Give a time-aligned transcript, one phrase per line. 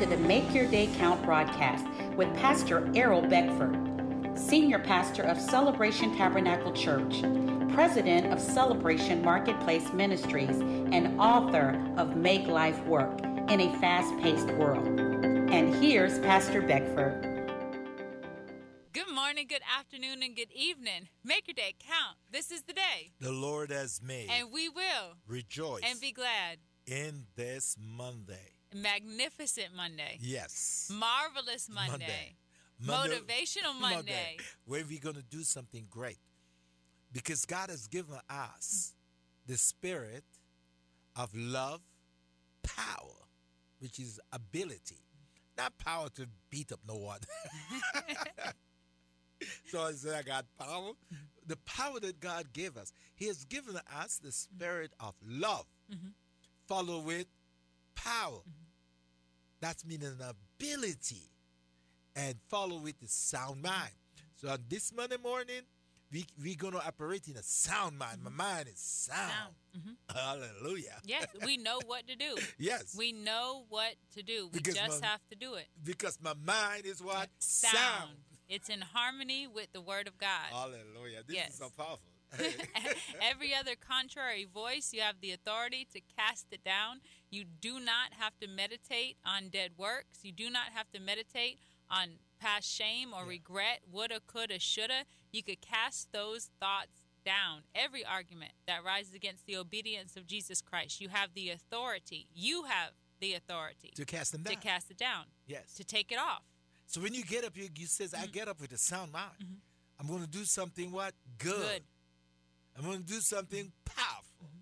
[0.00, 1.84] to the Make Your Day Count broadcast
[2.16, 3.76] with Pastor Errol Beckford,
[4.34, 7.20] Senior Pastor of Celebration Tabernacle Church,
[7.74, 14.46] President of Celebration Marketplace Ministries, and author of Make Life Work in a Fast Paced
[14.52, 14.86] World.
[14.88, 17.22] And here's Pastor Beckford.
[18.94, 21.10] Good morning, good afternoon, and good evening.
[21.22, 22.16] Make your day count.
[22.32, 23.12] This is the day.
[23.20, 24.30] The Lord has made.
[24.30, 26.56] And we will rejoice and be glad
[26.86, 28.59] in this Monday.
[28.74, 30.18] Magnificent Monday.
[30.20, 30.90] Yes.
[30.92, 32.36] Marvelous Monday.
[32.80, 33.16] Monday.
[33.16, 33.96] Motivational Monday.
[33.96, 34.36] Monday.
[34.64, 36.18] Where we're going to do something great.
[37.12, 38.94] Because God has given us
[39.46, 40.24] the spirit
[41.16, 41.80] of love,
[42.62, 43.26] power,
[43.80, 45.02] which is ability.
[45.58, 47.18] Not power to beat up no one.
[49.66, 50.92] so I said I got power.
[51.46, 52.92] The power that God gave us.
[53.16, 55.66] He has given us the spirit of love.
[55.92, 56.08] Mm-hmm.
[56.66, 57.26] Follow with
[57.94, 58.38] power.
[58.38, 58.64] Mm-hmm.
[59.60, 61.30] That's meaning an ability.
[62.16, 63.92] And follow with the sound mind.
[64.36, 65.62] So on this Monday morning,
[66.12, 68.22] we we're gonna operate in a sound mind.
[68.22, 69.30] My mind is sound.
[69.30, 69.54] sound.
[69.78, 70.18] Mm-hmm.
[70.18, 70.96] Hallelujah.
[71.04, 72.36] Yes, we know what to do.
[72.58, 74.48] yes, we know what to do.
[74.52, 75.66] We because just my, have to do it.
[75.84, 77.76] Because my mind is what sound.
[77.76, 78.10] sound.
[78.48, 80.50] It's in harmony with the Word of God.
[80.50, 81.22] Hallelujah.
[81.26, 81.50] This yes.
[81.50, 82.00] is so powerful.
[83.22, 87.00] Every other contrary voice, you have the authority to cast it down.
[87.30, 90.18] You do not have to meditate on dead works.
[90.22, 91.58] You do not have to meditate
[91.90, 93.30] on past shame or yeah.
[93.30, 95.04] regret, woulda, coulda, shoulda.
[95.32, 97.62] You could cast those thoughts down.
[97.74, 102.26] Every argument that rises against the obedience of Jesus Christ, you have the authority.
[102.34, 104.54] You have the authority to cast them down.
[104.54, 105.24] To cast it down.
[105.46, 105.74] Yes.
[105.74, 106.42] To take it off.
[106.86, 108.24] So when you get up, you, you says, mm-hmm.
[108.24, 109.30] "I get up with a sound mind.
[109.42, 109.54] Mm-hmm.
[110.00, 111.56] I'm going to do something what good.
[111.56, 111.82] good.
[112.80, 114.60] I'm going to do something powerful, mm-hmm.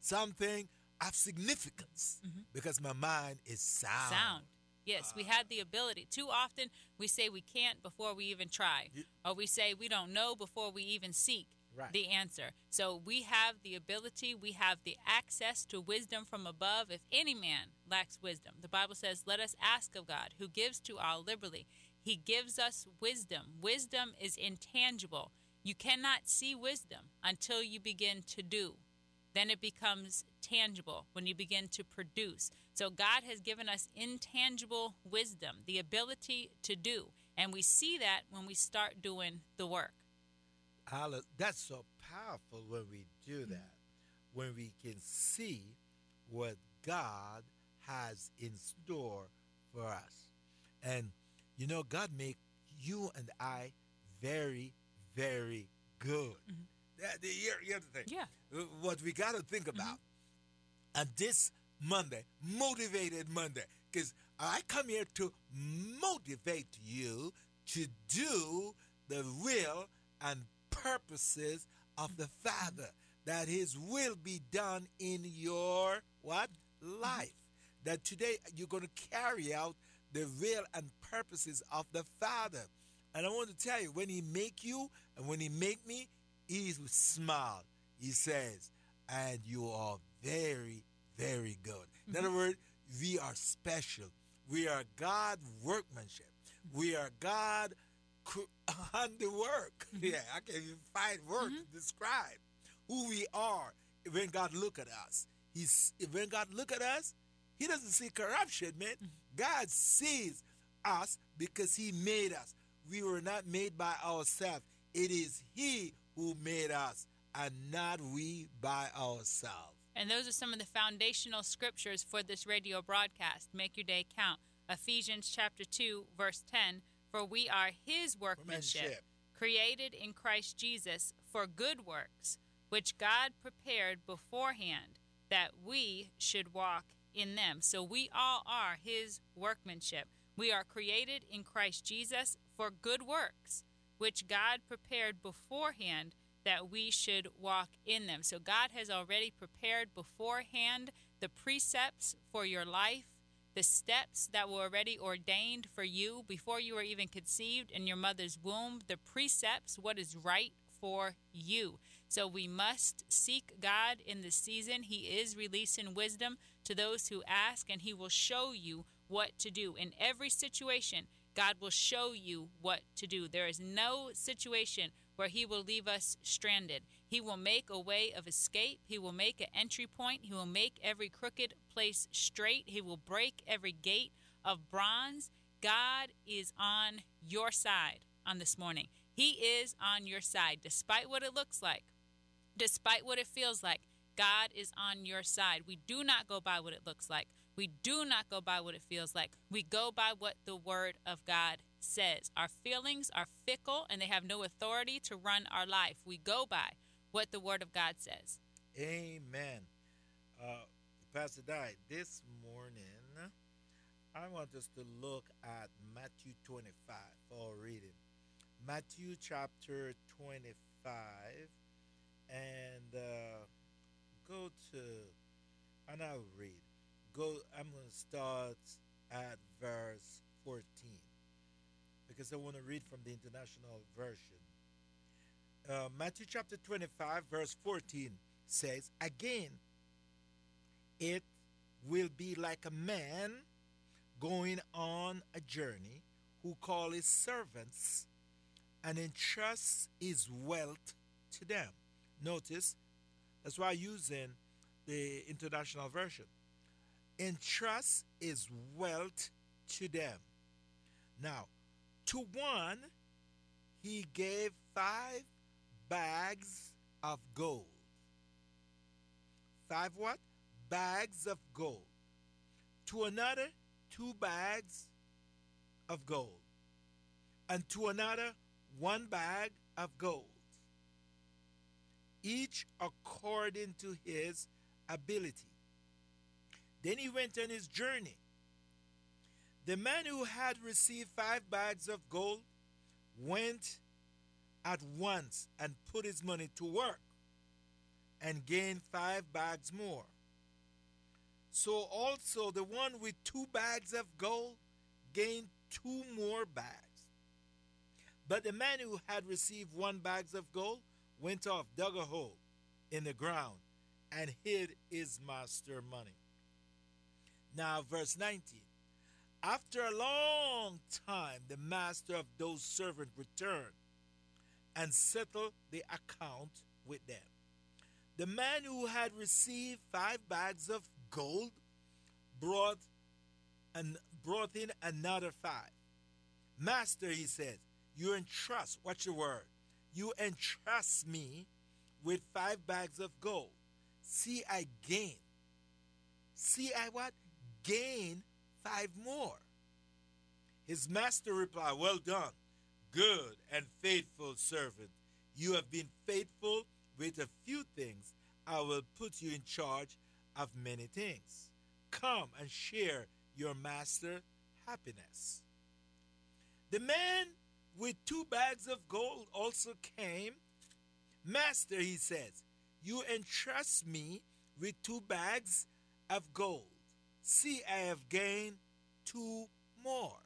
[0.00, 0.68] something
[1.06, 2.40] of significance, mm-hmm.
[2.52, 4.10] because my mind is sound.
[4.10, 4.44] Sound.
[4.86, 6.08] Yes, we had the ability.
[6.10, 8.88] Too often we say we can't before we even try,
[9.24, 11.46] or we say we don't know before we even seek
[11.76, 11.92] right.
[11.92, 12.50] the answer.
[12.70, 16.86] So we have the ability, we have the access to wisdom from above.
[16.90, 20.80] If any man lacks wisdom, the Bible says, let us ask of God, who gives
[20.80, 21.66] to all liberally.
[22.00, 23.42] He gives us wisdom.
[23.60, 25.32] Wisdom is intangible.
[25.62, 28.76] You cannot see wisdom until you begin to do.
[29.34, 32.50] Then it becomes tangible when you begin to produce.
[32.74, 37.08] So God has given us intangible wisdom, the ability to do.
[37.36, 39.92] And we see that when we start doing the work.
[41.38, 43.52] That's so powerful when we do mm-hmm.
[43.52, 43.70] that,
[44.34, 45.76] when we can see
[46.28, 46.56] what
[46.86, 47.42] God
[47.86, 49.26] has in store
[49.72, 50.30] for us.
[50.82, 51.10] And
[51.56, 52.38] you know, God make
[52.80, 53.72] you and I
[54.22, 54.72] very,
[55.20, 56.36] very good.
[56.50, 57.06] Mm-hmm.
[57.22, 58.04] Here, here's the thing.
[58.06, 58.24] Yeah.
[58.54, 59.78] Uh, what we got to think mm-hmm.
[59.78, 59.94] about.
[59.94, 61.00] Mm-hmm.
[61.00, 65.32] And this Monday, motivated Monday, because I come here to
[66.00, 67.32] motivate you
[67.68, 68.74] to do
[69.08, 69.88] the will
[70.20, 71.66] and purposes
[71.96, 72.48] of the mm-hmm.
[72.48, 72.90] Father,
[73.26, 76.50] that His will be done in your what
[76.84, 77.02] mm-hmm.
[77.02, 77.32] life.
[77.84, 79.74] That today you're going to carry out
[80.12, 82.64] the will and purposes of the Father.
[83.14, 86.08] And I want to tell you, when He make you and when He make me,
[86.46, 87.64] He smile.
[87.98, 88.70] He says,
[89.08, 90.84] and you are very,
[91.18, 91.74] very good.
[92.06, 92.24] In mm-hmm.
[92.24, 92.56] other words,
[93.00, 94.06] we are special.
[94.50, 96.26] We are God workmanship.
[96.72, 97.74] We are God
[98.92, 99.86] handiwork.
[99.94, 100.06] Mm-hmm.
[100.10, 101.72] Yeah, I can't even find words mm-hmm.
[101.72, 102.38] to describe
[102.88, 103.72] who we are
[104.12, 105.26] when God look at us.
[105.52, 107.14] He's when God look at us,
[107.58, 108.88] He doesn't see corruption, man.
[108.88, 109.06] Mm-hmm.
[109.36, 110.42] God sees
[110.84, 112.54] us because He made us.
[112.90, 114.62] We were not made by ourselves.
[114.94, 119.76] It is He who made us, and not we by ourselves.
[119.94, 123.50] And those are some of the foundational scriptures for this radio broadcast.
[123.54, 124.40] Make your day count.
[124.68, 129.04] Ephesians chapter 2, verse 10 For we are his workmanship,
[129.38, 132.38] created in Christ Jesus for good works,
[132.70, 137.58] which God prepared beforehand that we should walk in them.
[137.60, 140.08] So we all are his workmanship.
[140.40, 143.62] We are created in Christ Jesus for good works,
[143.98, 146.14] which God prepared beforehand
[146.46, 148.22] that we should walk in them.
[148.22, 153.04] So God has already prepared beforehand the precepts for your life,
[153.54, 157.98] the steps that were already ordained for you before you were even conceived in your
[157.98, 161.80] mother's womb, the precepts, what is right for you.
[162.08, 164.84] So we must seek God in this season.
[164.84, 169.50] He is releasing wisdom to those who ask, and He will show you what to
[169.50, 171.06] do in every situation.
[171.36, 173.28] God will show you what to do.
[173.28, 176.82] There is no situation where He will leave us stranded.
[177.06, 178.80] He will make a way of escape.
[178.86, 180.20] He will make an entry point.
[180.22, 182.64] He will make every crooked place straight.
[182.66, 184.12] He will break every gate
[184.44, 185.30] of bronze,
[185.60, 188.88] God is on your side on this morning.
[189.12, 191.84] He is on your side, despite what it looks like,
[192.56, 193.80] despite what it feels like.
[194.16, 195.62] God is on your side.
[195.66, 197.28] We do not go by what it looks like.
[197.60, 199.32] We do not go by what it feels like.
[199.50, 202.30] We go by what the Word of God says.
[202.34, 205.96] Our feelings are fickle and they have no authority to run our life.
[206.06, 206.78] We go by
[207.10, 208.38] what the Word of God says.
[208.78, 209.60] Amen.
[210.42, 210.64] Uh,
[211.12, 213.28] Pastor Di, this morning
[214.14, 216.96] I want us to look at Matthew 25
[217.28, 217.92] for reading.
[218.66, 220.94] Matthew chapter 25
[222.30, 223.44] and uh,
[224.26, 224.78] go to,
[225.92, 226.69] and I'll read.
[227.16, 228.56] Go, I'm going to start
[229.10, 230.62] at verse 14
[232.06, 234.38] because I want to read from the International Version.
[235.68, 238.10] Uh, Matthew chapter 25, verse 14
[238.46, 239.50] says, Again,
[241.00, 241.24] it
[241.88, 243.32] will be like a man
[244.20, 246.02] going on a journey
[246.42, 248.06] who call his servants
[248.84, 250.94] and entrusts his wealth
[251.38, 251.68] to them.
[252.22, 252.76] Notice,
[253.42, 254.28] that's why I'm using
[254.86, 256.26] the international version.
[257.20, 259.30] Entrust his wealth
[259.68, 260.18] to them.
[261.22, 261.48] Now,
[262.06, 262.78] to one,
[263.82, 265.22] he gave five
[265.88, 266.72] bags
[267.02, 267.66] of gold.
[269.68, 270.18] Five what?
[270.70, 271.84] Bags of gold.
[272.86, 273.48] To another,
[273.90, 274.88] two bags
[275.88, 276.40] of gold,
[277.48, 278.32] and to another
[278.78, 280.24] one bag of gold,
[282.22, 284.48] each according to his
[284.88, 285.50] ability.
[286.82, 288.16] Then he went on his journey.
[289.66, 292.40] The man who had received five bags of gold
[293.18, 293.78] went
[294.64, 297.00] at once and put his money to work
[298.20, 300.04] and gained five bags more.
[301.50, 304.56] So also the one with two bags of gold
[305.12, 307.04] gained two more bags.
[308.28, 310.80] But the man who had received one bag of gold
[311.20, 312.36] went off, dug a hole
[312.90, 313.58] in the ground,
[314.12, 316.19] and hid his master money.
[317.56, 318.60] Now, verse 19.
[319.42, 323.74] After a long time, the master of those servants returned
[324.76, 326.50] and settled the account
[326.86, 327.16] with them.
[328.16, 331.52] The man who had received five bags of gold,
[332.38, 332.78] brought
[333.74, 335.72] and brought in another five.
[336.58, 337.58] Master, he said,
[337.96, 339.44] you entrust, what's your word?
[339.92, 341.46] You entrust me
[342.02, 343.50] with five bags of gold.
[344.02, 345.16] See, I gain.
[346.34, 347.12] See, I what?
[347.62, 348.22] Gain
[348.64, 349.38] five more.
[350.66, 352.32] His master replied, Well done,
[352.92, 354.90] good and faithful servant.
[355.34, 356.64] You have been faithful
[356.98, 358.14] with a few things.
[358.46, 359.96] I will put you in charge
[360.36, 361.50] of many things.
[361.90, 364.20] Come and share your master
[364.66, 365.42] happiness.
[366.70, 367.26] The man
[367.78, 370.34] with two bags of gold also came.
[371.24, 372.42] Master, he says,
[372.82, 374.22] you entrust me
[374.58, 375.66] with two bags
[376.08, 376.79] of gold.
[377.22, 378.56] See, I have gained
[379.04, 379.46] two
[379.82, 380.18] more.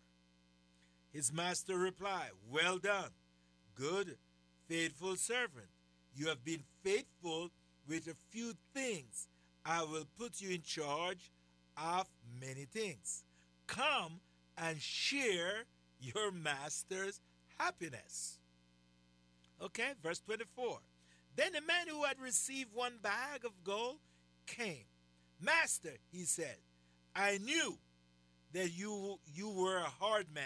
[1.12, 3.10] His master replied, Well done,
[3.74, 4.16] good,
[4.68, 5.68] faithful servant.
[6.14, 7.50] You have been faithful
[7.88, 9.28] with a few things.
[9.64, 11.30] I will put you in charge
[11.76, 12.08] of
[12.40, 13.24] many things.
[13.66, 14.20] Come
[14.56, 15.64] and share
[16.00, 17.20] your master's
[17.58, 18.38] happiness.
[19.62, 20.78] Okay, verse 24.
[21.36, 23.98] Then the man who had received one bag of gold
[24.46, 24.84] came.
[25.40, 26.56] Master, he said,
[27.14, 27.78] I knew
[28.52, 30.44] that you, you were a hard man,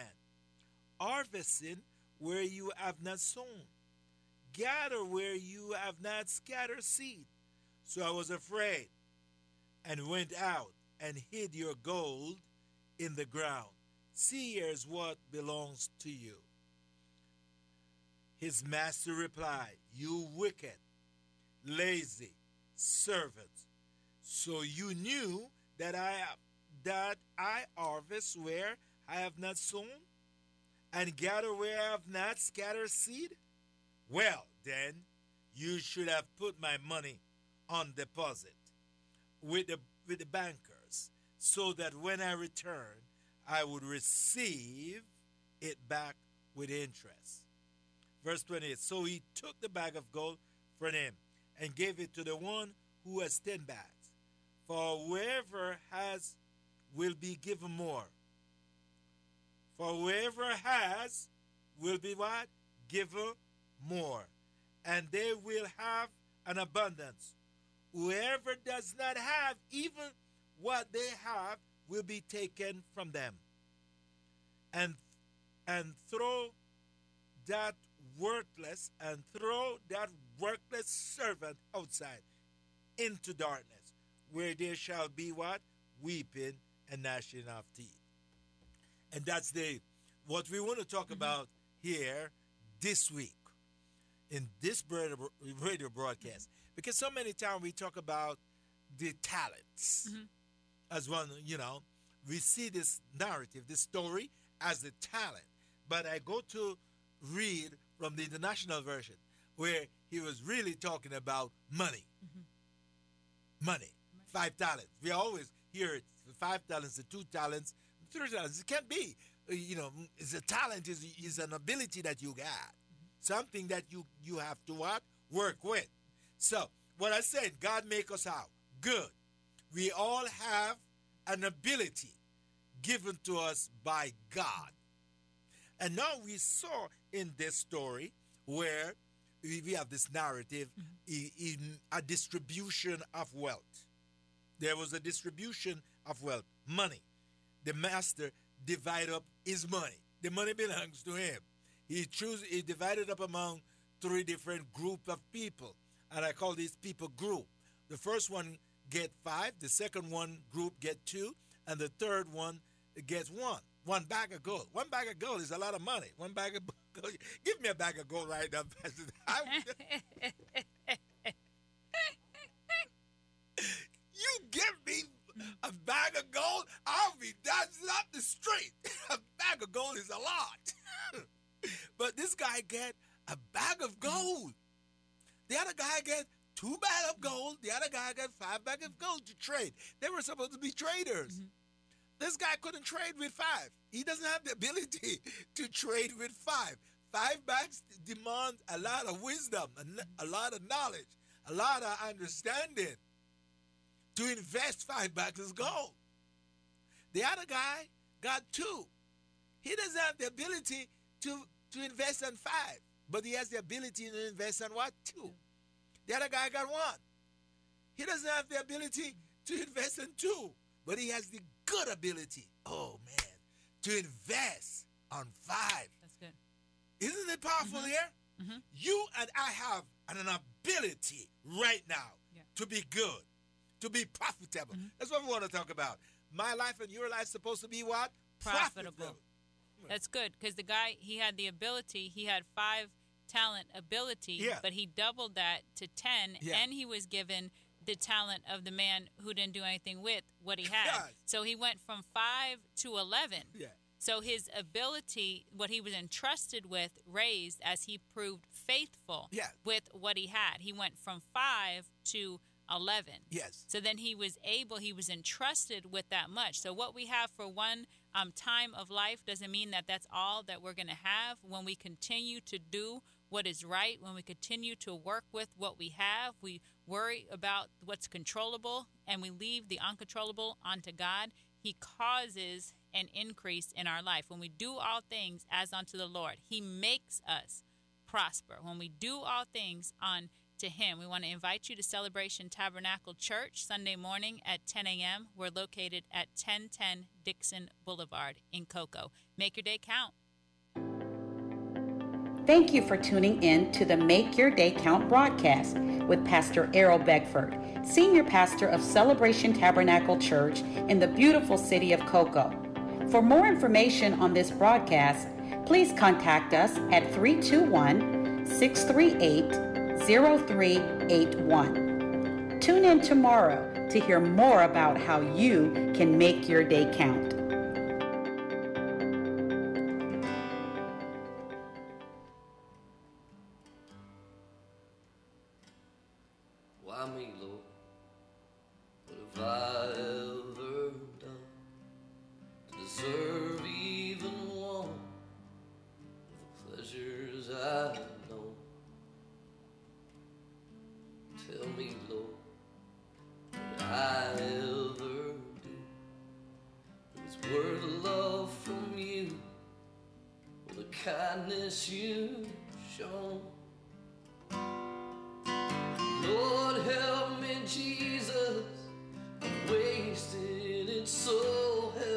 [1.01, 1.79] harvesting
[2.19, 3.67] where you have not sown,
[4.53, 7.27] gather where you have not scattered seed.
[7.85, 8.89] So I was afraid
[9.85, 12.37] and went out and hid your gold
[12.99, 13.69] in the ground.
[14.15, 16.35] See, here's what belongs to you.
[18.37, 20.77] His master replied, You wicked,
[21.65, 22.33] lazy
[22.77, 23.49] servant.
[24.23, 25.47] So you knew
[25.79, 26.13] that I
[26.89, 28.77] that I harvest where
[29.07, 29.85] I have not sown,
[30.91, 33.35] and gather where I have not scattered seed?
[34.09, 34.95] Well, then
[35.55, 37.19] you should have put my money
[37.69, 38.55] on deposit
[39.43, 43.05] with the, with the bankers so that when I return,
[43.47, 45.03] I would receive
[45.61, 46.17] it back
[46.55, 47.43] with interest.
[48.25, 50.39] Verse 28 So he took the bag of gold
[50.79, 51.13] from him
[51.61, 52.71] and gave it to the one
[53.05, 53.83] who has ten bags.
[54.67, 56.35] For whoever has
[56.95, 58.05] will be given more.
[59.77, 61.29] For whoever has
[61.81, 62.49] will be what?
[62.89, 63.33] Given
[63.89, 64.27] more.
[64.85, 66.09] And they will have
[66.47, 67.35] an abundance.
[67.95, 70.11] Whoever does not have even
[70.61, 73.35] what they have will be taken from them.
[74.73, 74.95] and
[75.67, 76.49] and throw
[77.47, 77.75] that
[78.19, 82.23] worthless and throw that worthless servant outside
[82.97, 83.95] into darkness,
[84.33, 85.61] where there shall be what?
[86.03, 86.55] Weeping
[86.91, 87.97] and gnashing of teeth.
[89.13, 89.81] And that's the
[90.27, 91.15] what we want to talk mm-hmm.
[91.15, 91.49] about
[91.81, 92.31] here
[92.81, 93.35] this week
[94.31, 94.85] in this
[95.61, 96.49] radio broadcast.
[96.77, 98.39] Because so many times we talk about
[98.99, 100.97] the talents mm-hmm.
[100.97, 101.83] as one, you know,
[102.29, 104.31] we see this narrative, this story
[104.61, 105.45] as the talent.
[105.89, 106.77] But I go to
[107.33, 109.17] read from the international version
[109.57, 112.05] where he was really talking about money.
[112.25, 113.67] Mm-hmm.
[113.67, 113.91] Money.
[114.33, 114.91] Five talents.
[115.03, 117.75] We always hear it five talents, the two talents,
[118.13, 118.61] three talents.
[118.61, 119.17] It can't be.
[119.51, 122.47] Uh, you know, it's a talent is, is an ability that you got.
[123.21, 125.03] Something that you, you have to what?
[125.31, 125.89] Work with.
[126.39, 126.69] So,
[126.99, 128.45] what I said, God make us how?
[128.81, 129.09] Good.
[129.75, 130.77] We all have
[131.27, 132.15] an ability
[132.83, 134.71] given to us by God.
[135.81, 138.13] And now we saw in this story
[138.47, 138.95] where
[139.43, 141.27] we have this narrative mm-hmm.
[141.39, 143.85] in a distribution of wealth.
[144.59, 147.01] There was a distribution of wealth, money.
[147.65, 148.31] The master
[148.65, 149.99] divide up his money.
[150.23, 151.39] The money belongs to him.
[151.89, 153.63] He chose he divided up among
[154.01, 155.75] three different group of people.
[156.15, 157.47] And I call these people group.
[157.89, 158.59] The first one
[158.91, 161.35] get five, the second one group get two,
[161.67, 162.61] and the third one
[163.07, 163.61] gets one.
[163.85, 164.67] One bag of gold.
[164.73, 166.09] One bag of gold is a lot of money.
[166.17, 166.63] One bag of
[167.01, 167.15] gold.
[167.45, 169.03] Give me a bag of gold right now, Pastor.
[175.69, 178.73] a bag of gold, I'll be dancing up the street.
[179.11, 181.25] a bag of gold is a lot.
[181.99, 182.95] but this guy get
[183.29, 184.53] a bag of gold.
[185.49, 187.57] The other guy get two bags of gold.
[187.63, 189.73] The other guy got five bags of gold to trade.
[190.01, 191.35] They were supposed to be traders.
[191.35, 191.45] Mm-hmm.
[192.19, 193.71] This guy couldn't trade with five.
[193.91, 195.21] He doesn't have the ability
[195.55, 196.77] to trade with five.
[197.13, 199.69] Five bags demand a lot of wisdom,
[200.19, 201.07] a lot of knowledge,
[201.47, 202.97] a lot of understanding
[204.19, 205.93] to invest five of gold.
[207.13, 207.87] The other guy
[208.21, 208.87] got two.
[209.61, 210.89] He doesn't have the ability
[211.21, 211.41] to,
[211.73, 214.93] to invest in five, but he has the ability to invest in what?
[215.05, 215.31] Two.
[216.09, 216.99] The other guy got one.
[217.95, 219.15] He doesn't have the ability
[219.47, 220.51] to invest in two,
[220.85, 223.35] but he has the good ability, oh man,
[223.83, 225.89] to invest on five.
[226.01, 227.07] That's good.
[227.07, 227.87] Isn't it powerful mm-hmm.
[227.87, 228.09] here?
[228.43, 228.59] Mm-hmm.
[228.75, 232.43] You and I have an, ability right now yeah.
[232.57, 233.23] to be good,
[233.81, 234.75] to be profitable.
[234.75, 234.89] Mm-hmm.
[234.99, 235.99] That's what we want to talk about.
[236.33, 238.11] My life and your life supposed to be what?
[238.43, 238.93] Profitable.
[238.93, 239.17] profitable.
[239.89, 242.11] That's good because the guy he had the ability.
[242.13, 242.89] He had five
[243.29, 244.59] talent ability, yeah.
[244.63, 246.57] but he doubled that to ten, yeah.
[246.63, 247.51] and he was given
[247.85, 250.93] the talent of the man who didn't do anything with what he had.
[250.93, 251.11] God.
[251.25, 253.39] So he went from five to 11.
[253.55, 253.69] Yeah.
[253.99, 259.49] So his ability, what he was entrusted with, raised as he proved faithful yeah.
[259.65, 260.61] with what he had.
[260.61, 262.41] He went from five to
[262.75, 263.15] 11.
[263.31, 263.65] Yes.
[263.67, 266.61] So then he was able, he was entrusted with that much.
[266.61, 270.43] So what we have for one um, time of life doesn't mean that that's all
[270.45, 271.39] that we're going to have.
[271.43, 275.79] When we continue to do what is right, when we continue to work with what
[275.79, 281.77] we have, we worry about what's controllable and we leave the uncontrollable onto God, He
[281.79, 284.25] causes an increase in our life.
[284.29, 287.63] When we do all things as unto the Lord, He makes us
[288.07, 288.57] prosper.
[288.63, 292.49] When we do all things on to Him, we want to invite you to Celebration
[292.49, 295.29] Tabernacle Church Sunday morning at 10 a.m.
[295.37, 299.13] We're located at 1010 Dixon Boulevard in Cocoa.
[299.37, 300.15] Make your day count.
[302.47, 306.99] Thank you for tuning in to the Make Your Day Count broadcast with Pastor Errol
[306.99, 312.51] Beckford, Senior Pastor of Celebration Tabernacle Church in the beautiful city of Cocoa.
[313.11, 315.29] For more information on this broadcast,
[315.67, 319.68] please contact us at 321 638
[320.09, 322.61] 0381.
[322.61, 327.38] Tune in tomorrow to hear more about how you can make your day count.
[361.39, 362.47] Kindness you've
[362.97, 363.41] shown.